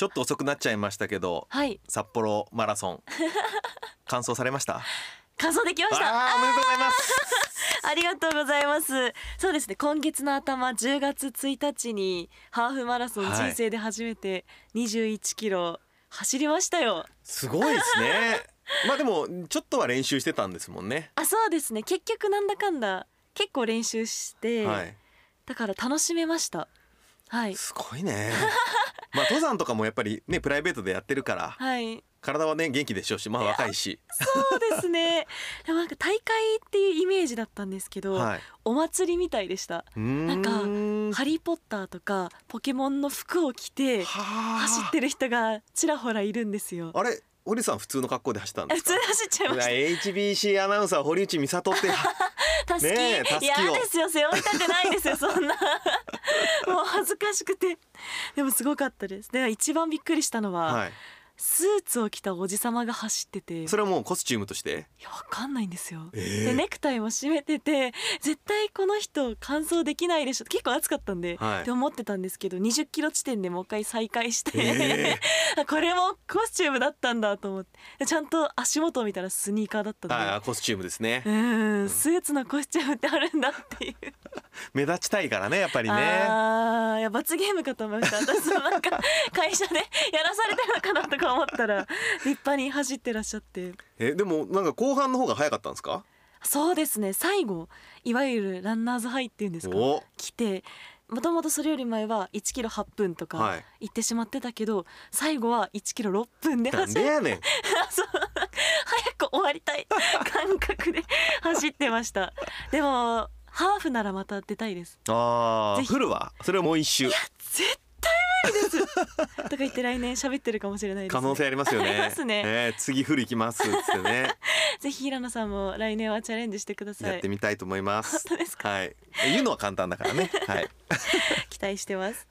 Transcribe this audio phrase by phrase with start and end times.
[0.00, 1.78] ちょっと遅くなっちゃいましたけどはい。
[1.86, 3.02] 札幌マラソン
[4.08, 4.80] 完走されました？
[5.36, 6.06] 完走できました。
[6.26, 7.14] あーおめでとうございます。
[7.84, 9.12] ありがとうございます。
[9.36, 13.50] そうですね今月の頭10月1日にハーフマラソンはい。
[13.50, 15.78] 人生で初めて21キロ
[16.08, 18.40] 走りましたよ、すごいですね。
[18.88, 21.10] まあでもちょっとは練習してたんですもんね。
[21.16, 21.82] あそうですね。
[21.82, 24.96] 結局なんだかんだ結構練習して、はい。
[25.44, 26.68] だから楽しめました。
[27.28, 27.54] はい。
[27.54, 28.32] すごいね
[29.14, 32.02] まあ登山とかもやっぱりねプライベートでやってるからはい。
[32.20, 33.98] 体はね元気でしょうしまあ若いし。
[34.12, 35.26] そうですね。
[35.66, 38.40] でもなんか大会っていうイメージだったんですけど、はい。
[38.64, 39.86] お祭りみたいでした。
[39.96, 44.22] なんハリー・ポッターとかポケモンの服を着ては
[44.60, 46.92] 走ってる人がちらほらいるんですよ。
[46.94, 48.90] あれ堀内さん普通の格好で走ったんですか？
[48.92, 50.10] 普通に走っちゃいました。
[50.10, 51.90] HBC アナウンサー堀内美里って。
[52.66, 54.08] たすき、ねえたすきを嫌ですよ。
[54.10, 55.54] 背負いたくないですよそんな
[56.66, 57.78] もう恥ずかしくて。
[58.34, 59.30] でもすごかったです。
[59.30, 60.92] で一番びっくりしたのは、はい。
[61.42, 63.62] スーツを着たおじさまが走ってて。
[63.62, 64.88] いそれはもうコスチュームとして？
[65.02, 66.44] やわかんないんですよ、えー。
[66.44, 70.44] でネクタイも締めてて絶対この人完走できないでしょ。
[70.44, 71.62] 結構暑かったんで、はい。
[71.62, 75.18] って思ってたんですけど20キロ地点でもう一回再開して、え
[75.56, 77.70] あこれもコスチュームだったんだと思って。
[78.00, 80.14] でちゃんと足元を見たらスニーカーだったんで。
[80.14, 81.22] ああコスチュームですね。
[81.24, 81.88] うん。
[81.88, 83.96] スーツのコスチュームってあるんだっていう
[84.74, 85.94] 目立ちたいからねやっぱりね。
[85.94, 88.18] あーいや罰ゲームかと思いました。
[88.18, 88.90] 私もなんか
[89.32, 91.86] 会社でやらされてるのかなとか思ったら
[92.24, 93.72] 立派に走ってらっしゃって。
[93.98, 96.04] えでもなんか後半の方が早かったんですか？
[96.42, 97.12] そうですね。
[97.12, 97.68] 最後
[98.04, 99.76] いわゆるランナーズハイっていうんですか？
[99.76, 100.02] お。
[100.16, 100.64] 来て
[101.08, 103.64] もともとそれより前は1キロ8分とはかい。
[103.86, 107.40] 行ってしまってたけど、最後は1キロ6分で走るでやねん。
[107.90, 108.06] そう。
[108.06, 109.86] 早く終わりたい
[110.32, 111.02] 感覚で
[111.42, 112.32] 走ってました。
[112.70, 113.28] でも
[113.60, 114.98] ハーフならまた出たいです。
[115.08, 116.32] ああフルは？
[116.42, 117.08] それはもう一周。
[117.08, 118.12] 絶対
[118.44, 118.86] 無理です。
[118.86, 121.90] とか言って来年喋ってるかもしれないです、ね、可能性ありますよね。
[121.90, 122.42] ありますね。
[122.46, 123.62] えー次フル行きます。
[123.62, 124.34] ってね。
[124.80, 127.10] ぜひ平野さんも来年はチャレンジしてください。
[127.10, 128.26] やってみたいと思います。
[128.28, 128.70] 本当ですか？
[128.70, 128.96] はい。
[129.26, 130.30] 言うのは簡単だからね。
[130.48, 130.68] はい。
[131.50, 132.26] 期待してます。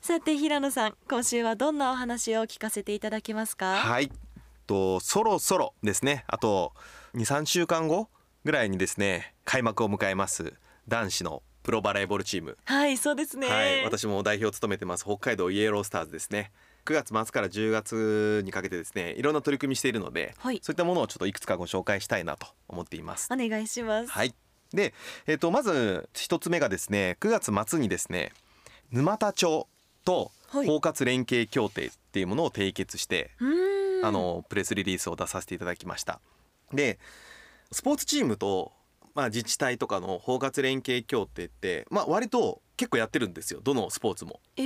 [0.00, 3.76] さて平野さん今週はどんなお話を聞かせていただけますか？
[3.76, 4.10] はい。
[4.66, 6.24] とそろそろですね。
[6.28, 6.72] あと
[7.14, 8.08] 23週間後？
[8.44, 10.54] ぐらいにですね開幕を迎えます
[10.88, 12.58] 男子のプロバレーボールチーム。
[12.64, 16.50] はいそうですね、はい、私も代表を務めてます北海道イエロースターズですね。
[16.84, 20.58] 9月末から10月にかけてですねいろんな取り組みしているので、はい。
[20.60, 23.28] そういったものをちょっといくつかご紹介したいなと思っています。
[23.32, 24.10] お願いします。
[24.10, 24.34] はい。
[24.72, 24.92] で、
[25.26, 28.32] えっとまず一つ目がですね9月末にですね
[28.90, 29.68] 沼田町
[30.04, 30.66] とはい。
[30.66, 34.04] 包括連携協定っていうものを締結して、うーん。
[34.04, 36.20] あのプレスリリースを出させていただきました。
[36.72, 36.98] で
[37.72, 38.72] スポーツチームと、
[39.14, 43.60] まあ、自治体とかの包括連携協定って、まあ、割と結構やってるんですよ。
[43.62, 44.40] どのスポーツも。
[44.56, 44.62] え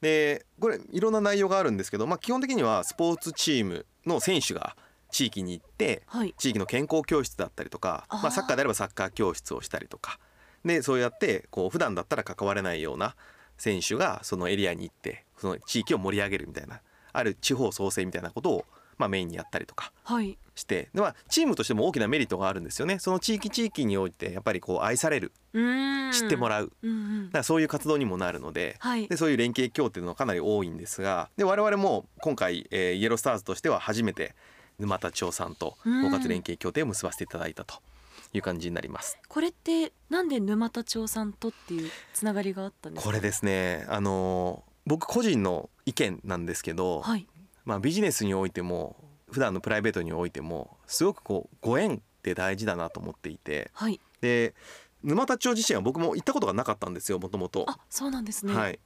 [0.00, 4.76] でこれいろんな内容があるんですけど、まあ、基本的にはスポーツチームの選手が
[5.10, 6.34] 地域に行ってはい。
[6.36, 10.18] 地域の健康教室だったりとかまあ、サッカーであればサッカー教室をしたりとか。
[10.64, 13.14] でそうやってこう普段だったら関われないような
[13.56, 16.80] 選手がそのエリアに行ってその地域を盛り上げるみたいな
[17.16, 18.64] ある地方創生みたいなことを、
[18.98, 20.38] まあ、メインにやったりとかはい。
[20.54, 22.98] してで、まあ、チームとしても大きなメリットがあるんですよね。
[22.98, 26.72] その地域地域においてやっぱりこう愛される知ってもらう。
[26.82, 27.26] うんうん。
[27.26, 29.06] だからそういう活動にもなるので,、はい。
[29.06, 34.34] でそういう連携協定のかなり多いんですがで我々も今回、えーイエロースターズとしては初めて
[34.78, 36.14] 沼田町さんと包うん。
[36.14, 37.74] 括連携協定を結ばせていただいたと
[38.32, 39.18] いう感じになります。
[39.28, 43.08] これってなんで沼田町さんとっていうつながりがあったんですか？
[43.10, 43.84] これですね。
[43.88, 47.26] あのー僕個人の意見なんですけど、はい
[47.66, 48.96] まあ、ビジネスにおいても
[49.30, 53.70] 普段のプライベートにおいてもすごくこうご縁って大事だなと思っていて。
[53.74, 54.00] はい。
[54.20, 54.54] で
[55.02, 57.66] 沼田町自身は僕も行ったことがなかったんですよもともと。
[57.68, 58.54] あそうなんですね。
[58.54, 58.78] はい、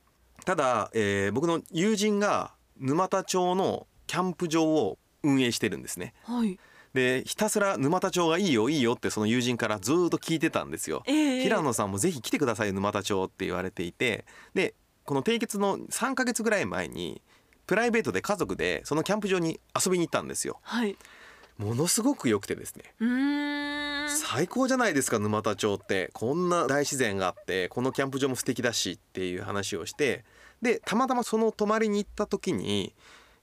[0.44, 6.14] ただ、えー僕の友人が沼田町のキャンプ場を運営してるんですね。
[6.24, 6.58] はい。
[6.94, 11.42] でひたすら沼田町がいいよいいよってその友人からずーっと聞いてたんですよ、ええ。
[11.42, 14.24] 平野さんもぜひ来てくださいよ沼田町って言われていて。
[14.54, 17.22] でこの締結の3ヶ月ぐらい前に
[17.70, 20.58] プライベートで家族でそのキャンプ場に遊びに行ったんですよ。
[20.62, 20.96] はい。
[21.56, 22.82] ものすごく良くてですね。
[24.08, 26.10] 最高じゃないですか沼田町って。
[26.12, 30.24] こんな大自然があってこのキャンプ場も素敵だしっていう話をして。
[30.60, 32.92] でたまたまその泊まりに行った時に、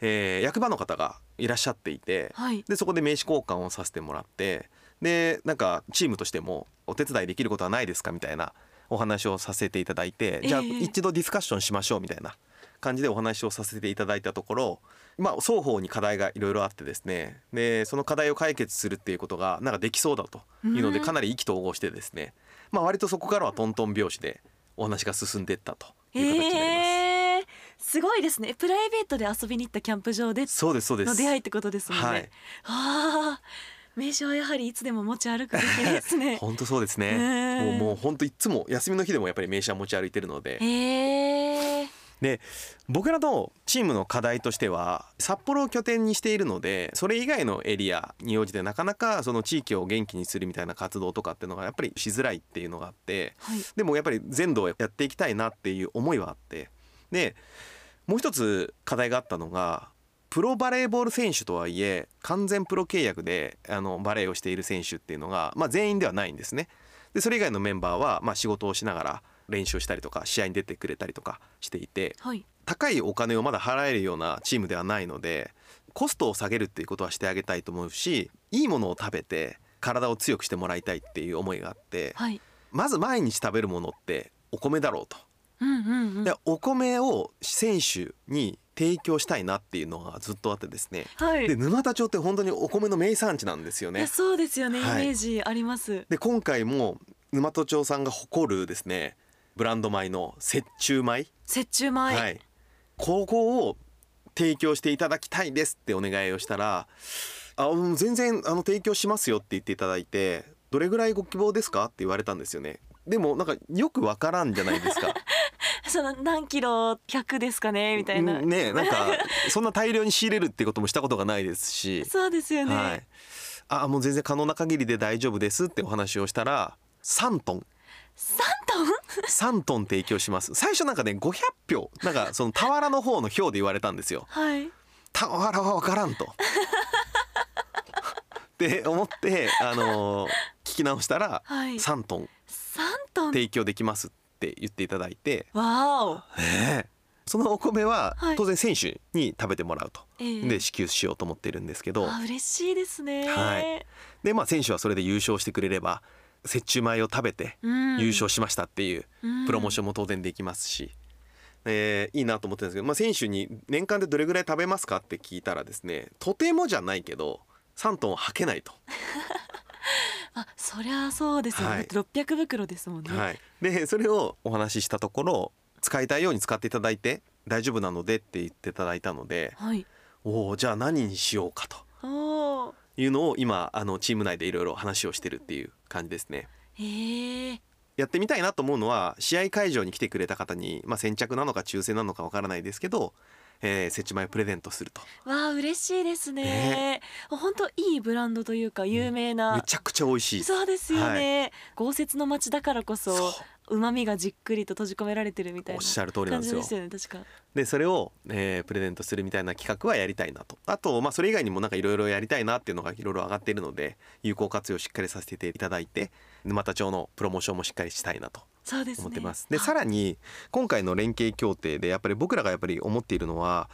[0.01, 2.33] えー役場の方がいらっしゃっていて。
[2.35, 2.65] はい。
[2.67, 4.69] でそこで名刺交換をさせてもらって。
[5.01, 8.51] でなんかチームとしてもお手伝いできることはないですかみたいな
[8.89, 12.35] お話をさせていただいて、じゃあええ一度ディスカッションしましょうみたいな
[12.79, 14.79] 感じでお話をさせていただいたところ、
[15.17, 17.41] まあ、双方に課題がいろいろあってですね。
[17.53, 20.41] でその課題を解決するっていうことがなんかできそうだと。
[20.63, 22.33] いうのでうんかなり意気投合してですね、
[22.71, 24.41] まあ、割とそこからはトントン拍子で
[24.75, 26.57] お話が進んでいったという形になります。
[26.57, 27.45] えー、
[27.77, 28.53] すごいですね。
[28.53, 31.09] プライベートで遊びに行ったキャンプ場でそうですそうです。
[31.09, 32.29] の出会いってことですもんね、はい。
[32.65, 33.41] ああ
[33.97, 36.37] 名刺はやはりいつでも持ち歩くべきですね。
[36.39, 37.17] 本当そうですね。
[37.17, 41.36] ねもうもう本当いつも休みの日でもやっぱり名刺は持ち歩いてるので、へえ
[42.21, 42.41] で
[42.89, 56.69] 僕らのチームの課題としては札幌を拠点にしているのでそれ以外のエリアに応じてなかなかその地域を元気にするみたいな活動とかっていうのがやっぱりしづらいっていうのがあってはいでもやっぱり全土をやっていきたいなっていう思いはあって
[57.11, 57.35] で
[58.07, 59.89] もう一つ課題があったのが
[60.29, 66.67] プロバレーボール選手とはいえ完全プロ契約であのバレーをしている選手っていうのが、まあ、全員ではないんですね。
[67.13, 72.45] でそれ以外のメンバーは、まあ、仕事をしながら練習をしたりとか試合に出てくれたりとかしていてはい。
[72.65, 75.51] 高いお金をまだ払えるようなチームではないので
[75.93, 82.41] コストを下げるっていうことはしてあげたいと思うしいいものを食べて体を強くしてもらいたいっていう思いがあってはい。
[82.71, 85.17] まず毎日食べるものってお米だろうと。
[85.61, 86.23] うんうんうん。
[86.23, 91.05] でお米を選手に提供したいなっていうのがずっとあってですね。
[91.15, 91.47] はい。
[91.47, 94.05] で沼田町って本当にお米の名産地なんですよね。
[94.07, 95.03] そうですよね、はい。
[95.03, 96.05] イメージあります。
[96.09, 96.99] で今回も
[97.31, 99.17] 沼戸町さんが誇るですね
[99.57, 102.39] ブランド米の雪中米、雪中米、はい、
[102.95, 103.77] ここを
[104.37, 106.87] 提供していただきたいですってお願いをしたら
[107.57, 112.79] 「あうん全然あの提供しますよ」って言っていただいて「どれぐらいご希望ですか?」って言われたんですよね。
[113.07, 115.13] でもなんかよくわからんじゃないですか。
[115.87, 119.07] その何キロ100ですかねみたいな、うんねなんか
[119.49, 123.03] そんな大量に仕入れるってこともしたことがないですし、そうですよね、はい、
[123.69, 127.65] あもう全然可能な限りで大丈夫ですってお話をしたら3トン
[128.17, 130.53] 3トン？3トン提供します。
[130.55, 131.33] 最初なんかね500
[131.69, 131.91] 票。
[132.03, 134.25] なんかその俵の方の票で言われたんですよ。
[134.29, 134.69] はい。
[135.13, 136.25] 俵は分からんと。
[138.53, 140.31] って思ってあのー
[140.63, 141.75] 聞き直したらはい。
[141.75, 142.29] 3トン。
[142.47, 142.81] 3
[143.13, 143.33] トン？
[143.33, 146.15] 提供できますって言っていただいて、わお。
[146.39, 146.89] ええ。
[147.25, 148.35] そのお米ははい。
[148.35, 150.41] 当然選手に食べてもらうと、ええ。
[150.47, 152.09] で支給しようと思ってるんですけど。
[152.09, 153.27] あ嬉しいですね。
[153.29, 153.85] はい。
[154.23, 156.01] でまあ選手はそれで優勝してくれれば
[156.47, 157.97] 雪中米を食べてうん。
[157.99, 159.05] 優勝しましたっていう
[159.45, 160.91] プロモーションも当然できますし、
[161.65, 167.41] えーいいなと思ってるんですけど、まあ、選手に年間でどれぐらい食べますかって聞いたらですねとてもじゃないけど
[167.75, 168.73] 3トンは履けないと。
[170.33, 171.87] あそりゃそうですよね、はい。
[171.87, 175.51] だって600袋ですもんね、はい、でそれをお話ししたところ
[175.81, 179.85] 使いたいように使っていただいて大丈夫なのでって言っていただいたのではい、
[180.23, 181.87] おおじゃあ何にしようかと
[182.97, 186.47] いうのを今あのチーム内でいろいろ話をしてるっていう感じですね。
[186.79, 187.61] ええ。
[187.95, 193.13] やってみたいなと思うのは試合会場に来てくれた方に、まあ、先着なのか抽選なのかわからないですけど、
[193.61, 195.01] えー、設置前をプレゼントすると。
[195.25, 196.43] わあ嬉しいですね。
[196.43, 197.01] ね。
[197.29, 200.43] 本当いいブランドというか有名な、めちゃくちゃ美味しい。
[200.43, 203.33] そうですよね、豪雪の街だからこそ
[203.69, 206.61] 旨味がじっくりと閉じ込められてるみたいなおっしゃる通りなんですよ。
[206.61, 207.19] でね確か。
[207.53, 210.57] でそれを、えープレゼントするみたいな企画はやりたいなと。
[210.65, 216.11] あと、まあ、それ以外にもなんかいろいろやりたいなっていうのがいろいろ上がっているので有効活用しっかりさせていただいて
[216.45, 219.05] 沼田町のプロモーションもしっかりしたいなとそうですね。
[219.05, 219.47] 思ってます。
[219.49, 219.65] ではい。
[219.65, 220.17] さらに
[220.51, 223.69] 今回の連携協定でやっぱり僕らがやっぱり思っているのは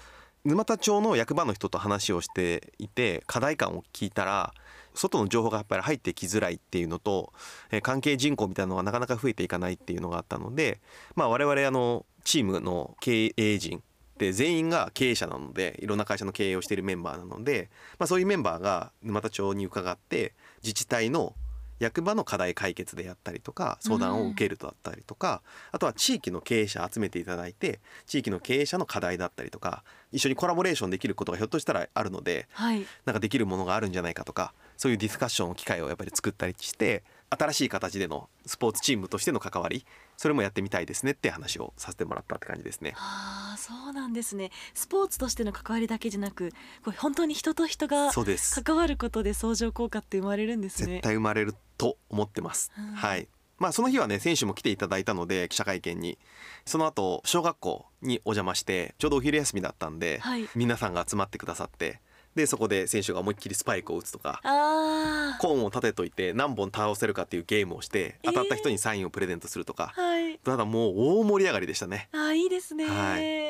[0.46, 4.54] 沼田町の役場の人と話をしていて課題感を聞いたら
[4.94, 7.34] 外の情報がやっぱり入ってきづらいっていうのと、
[7.72, 10.82] え関係人口みたいなのがなかなか増えていかないっていうのがあったので、
[11.16, 13.82] まあ、我々あのチームの経営陣
[14.18, 21.34] で全員が経営者なのでいろんな会社の経営をしているメンバーなので、まあ、そういうメンバーが沼田町に伺って自治体の
[21.80, 32.86] 役場の課題解決でやったりとか相談を受けるだったりとか、あとは地域の経営者集めていただいて地域の経営者の課題だったりとか一緒にコラボレーションできることがひょっとしたらあるのではい。
[33.06, 37.04] なんかできるものがあるんじゃないかとかそういうディスカッションの機会をやっぱり作ったりして
[37.38, 39.86] 新しい形でのスポーツチームとしての関わり
[40.18, 42.94] それもやってみたいですねって話をさせてもらったって感じですね。
[42.96, 46.52] ああそうなんですねスポーツとしての関わりだけじゃなく
[46.84, 52.72] これ本当に人と人が関わることで相乗効果って生まれるんですね絶対生まれると思ってます。
[52.78, 53.28] うんはい。
[53.60, 56.18] まあその日はね選手も来ていただいたので記者会見に
[56.66, 62.02] その後小学校にお邪魔してちょうどお昼休みだったんで、はい皆さんが集まってくださって
[62.36, 68.32] でそこで選手が思いっきりスパイクを打つとかあコーンを立てといて何本倒せるかっていうゲームをしてえー。
[68.32, 70.38] 当たった人にサインをプレゼントするとか、あはい。
[70.40, 72.10] ただもう大盛り上がりでしたね。
[72.12, 73.48] あーいいですね、はい。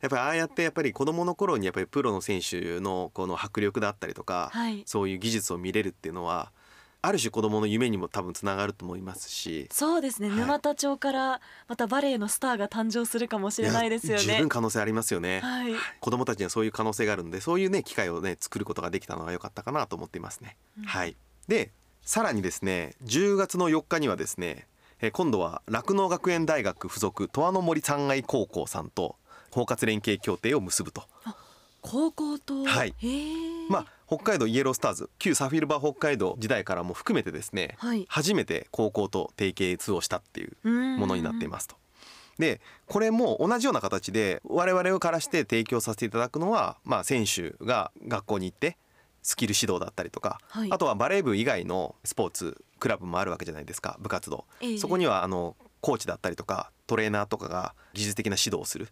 [0.00, 4.82] やっぱりああやってやっぱり子どもの頃にやっぱりプロの選手のこの迫力だったりとか、はい。
[4.86, 6.50] そういう技術を見れるっていうのは
[7.04, 9.68] ある種子どもの夢にも多分つながると思いますし。
[9.72, 10.38] そうですね、はい。
[10.38, 15.74] 沼田町からまたバレエのスターが誕生するかもしれないですよや十ね分可能性ありますよね、はい。
[16.00, 20.84] 子どもたちにはそういう可能性があるのでそういうね機会をね作ることができたのは良かったかなと思っていますね、うん。
[20.84, 21.16] はい。
[21.48, 24.68] でさらにですね10月の4日にはですね
[25.00, 29.16] えー今度は酪農学園大学附属十和の森三愛高校さんと
[29.50, 31.02] 包括連携協定を結ぶと。
[31.80, 32.64] 高校と？
[32.64, 32.94] はい。
[33.68, 35.08] まあ北海道イエロースターズ。
[35.18, 38.04] 旧サフィルバー北海道時代からも含めてですね、はい。
[38.10, 41.76] 初めて高校と提携をしたっていうもものになっていますと。
[42.38, 48.78] でこれも同じような形で我々からして提供させていただくのは、まあ、選手が学校に行って
[49.22, 50.70] スキル指導だったりとか、はい。
[50.70, 54.78] あとはバレー部以外のスポーツクラブもあるわけじゃないですか部活動、ええ。
[54.78, 58.88] そこにはあのコーチだったりとかトレーナーとかが技術的な指導をする。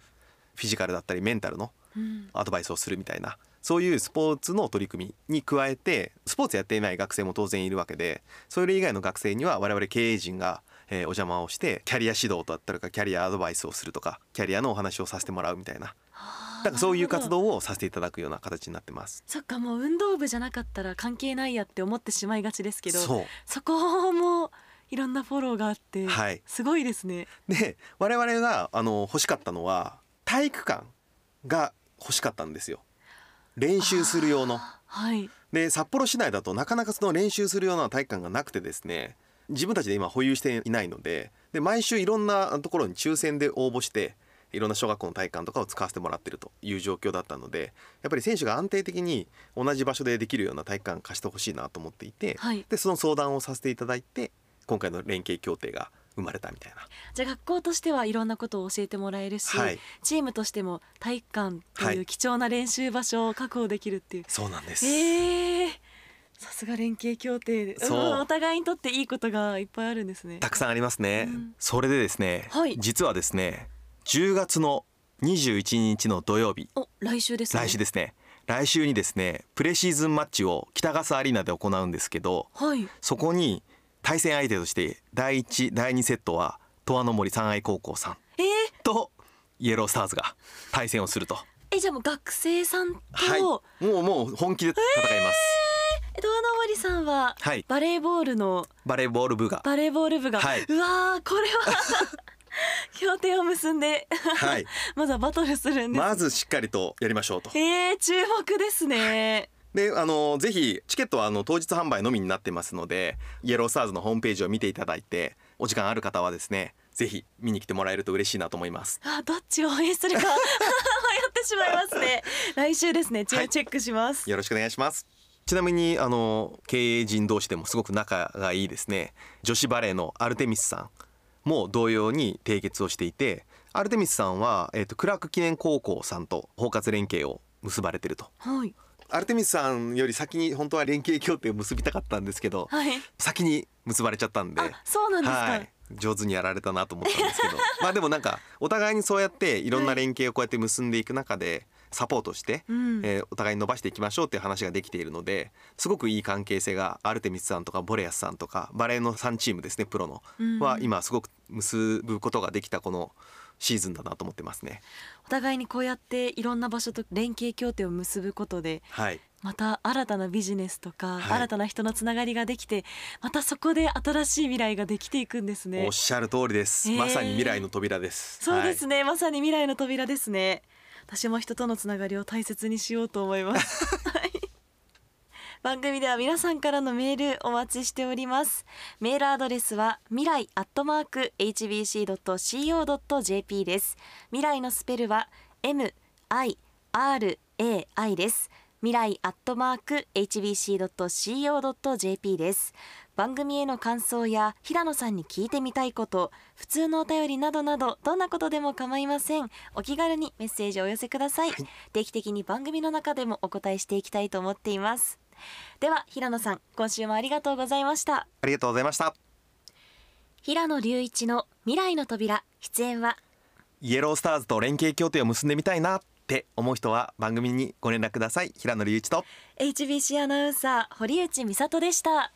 [0.54, 2.30] フィジカルだったりメンタルのうん。
[2.32, 15.94] アドバイスをするみたいなそういうスポーツの取り組みに加えてスポーツやっていない学生も当然いるわけでそれ以外の学生には我々経営陣が、えーお邪魔をしてキャリア指導だったりとかキャリアアドバイスをするとかキャリアのお話をさせてもらうみたいな。
[16.10, 19.22] はあなんかそういう活動をさせていただくような形になってます。
[19.26, 24.50] そっかもう運動部じゃなかったら関係ないやって思ってしまいがちですけどそこも
[24.90, 26.42] いろんなフォローがあって、はい。
[26.44, 27.28] すごいですね。
[27.48, 30.84] で我々があの欲しかったのは体育館
[31.46, 32.80] が欲しかったんですよ
[33.60, 34.58] 練習する用の。
[34.86, 39.16] はいで札幌市内だとなかなかその練習するような体育館がなくてですね
[39.48, 44.14] 自分たちで今保有していないのでで毎週いろんなところに抽選で応募して
[44.52, 49.26] いろんな小学校の体育館とかを使わせてもらってるという状況だったのでやっぱり選手が安定的に
[49.56, 54.30] 同じ場所でできるような体育館貸してほしいなと思っていて、はいでその相談をさせていただいて
[54.66, 56.78] 今回の連携協定が生まれたみたいな。
[57.14, 59.78] じゃあ学校としてはいろんなことを教えてもらえるし、はい。
[60.02, 62.00] チームとしても体育館とはいい。
[62.00, 65.66] う貴重な練習場所を確保できるっていう、そうなんです、え。
[65.66, 65.70] ー、
[66.38, 67.98] さすが連携協定そう。
[67.98, 70.38] んお互いにとっていいことがいっぱいあるんですね。
[70.38, 71.54] たくさんありますね、うん。
[71.58, 72.76] それでですね、はい。
[72.78, 73.68] 実はですね
[74.04, 74.84] 10月の
[75.22, 76.68] 21日の土曜日。
[76.74, 77.62] お来週ですね。
[77.62, 78.14] 来週ですね。
[78.46, 82.88] 来週にですねプレシーズンマッチを北笠アリーナで行うんですけどはい。
[83.00, 83.62] そこに
[84.02, 88.47] 対戦相手として第1第2セットは十和の森三愛高校さんえー、
[88.83, 89.11] と
[89.59, 90.35] イエロースターズが
[90.73, 91.38] 対戦をすると。
[91.71, 93.42] えじゃあもう学生さんと、はい。
[93.42, 95.38] もうもう本気で戦います、
[96.16, 97.64] えドアの森さんははい。
[97.69, 99.61] バレーボールのバレーボール部が。
[99.64, 100.64] バレーボール部が、はい。
[100.69, 101.76] うわーこれは
[102.99, 104.66] 協定を結んではい。
[104.97, 107.50] まずはバトルするんです、まずしっかりとやりましょうと。
[107.54, 119.00] えー、注目ですねであのぜひチケットはあの当日販売のみになってますのでイエロースターズのホームページを見ていただいてお時間ある方はですねぜひ見に来てもらえると嬉しいなと思います。
[119.04, 122.22] あどっちを応援するか 迷ってしまいますね。
[122.56, 123.24] 来週ですね。
[123.24, 123.46] チはい。
[123.46, 125.06] ェックします、よろしくお願いします。
[125.46, 129.14] ちなみにあの経営陣同士でもすごく仲がいいですね。
[129.42, 130.90] 女子バレーのアルテミスさん。
[131.44, 138.30] も同様に締結をしていてアルテミスさんは、えー、とクラーク記念高校さんと包括連携を結ばれてると。
[138.38, 138.74] はい
[139.12, 142.92] アルテミスさんより先に本当は連携協定を結びたかったんですけどはい。
[143.18, 147.56] 先に結ばれちゃったんであそうなんですか、はい、上手にやられたなと思ったんですけど。
[147.82, 153.00] まあでもなんかお互いにそうやっていろんな連携をこうやって結んでいく中でサポートして、うん。
[153.04, 160.58] えーお互いに伸ばしていきましょうっていう話ができているのですごくいい関係性がアルテミスさんとかボレアスさんとかバレーの3チームですねプロの、うん。
[160.58, 163.12] は今すごく結ぶことができたこの
[163.60, 164.80] シーズンだなと思ってますね。
[165.26, 169.20] お互いにこうやっていろんな場所と連携協定を結ぶことではい。
[169.42, 171.22] また新たなビジネスとか、はい。
[171.38, 172.84] 新たな人のつながりができて
[173.20, 175.84] またそこで新しい未来ができていくんですね。
[175.86, 176.98] おっしゃる通りです、へー。
[176.98, 178.42] まさに未来の扉です。
[178.42, 180.62] そうですね、ね、まさに未来の扉ですね。
[181.06, 183.84] 私も人とのつながりを大切にしようと思います。
[184.08, 184.39] はい
[185.62, 188.64] 番組では皆さんからのメールお待ちしております。
[188.98, 192.46] メールアドレスは未来アットマーク hbc.co.jp
[193.66, 193.98] です。
[194.30, 195.28] 未来のスペルは
[195.62, 195.92] m
[196.30, 196.56] i
[196.92, 198.48] r a i です。
[198.80, 201.18] 未来アットマーク hbc.co.jp
[202.38, 202.72] です。
[203.14, 209.50] 番組への感想や平野さんに聞いてみたいこと普通のお便りなどなどどんなことでも構いません。
[209.74, 211.50] お気軽にメッセージをお寄せください、
[211.92, 215.19] 定期的に番組の中でもお答えしていきたいと思っています
[215.80, 218.26] では平野さん今週もありがとうございました。
[218.42, 219.14] ありがとうございました。
[220.42, 223.16] 平野隆一の未来の扉出演は？
[223.80, 228.52] イエロースターズと連携協定を結んでみたいなっって思う人は番組にご連絡ください。
[228.56, 229.25] 平野隆一と。
[229.59, 232.32] HBC アナウンサー堀内美里でした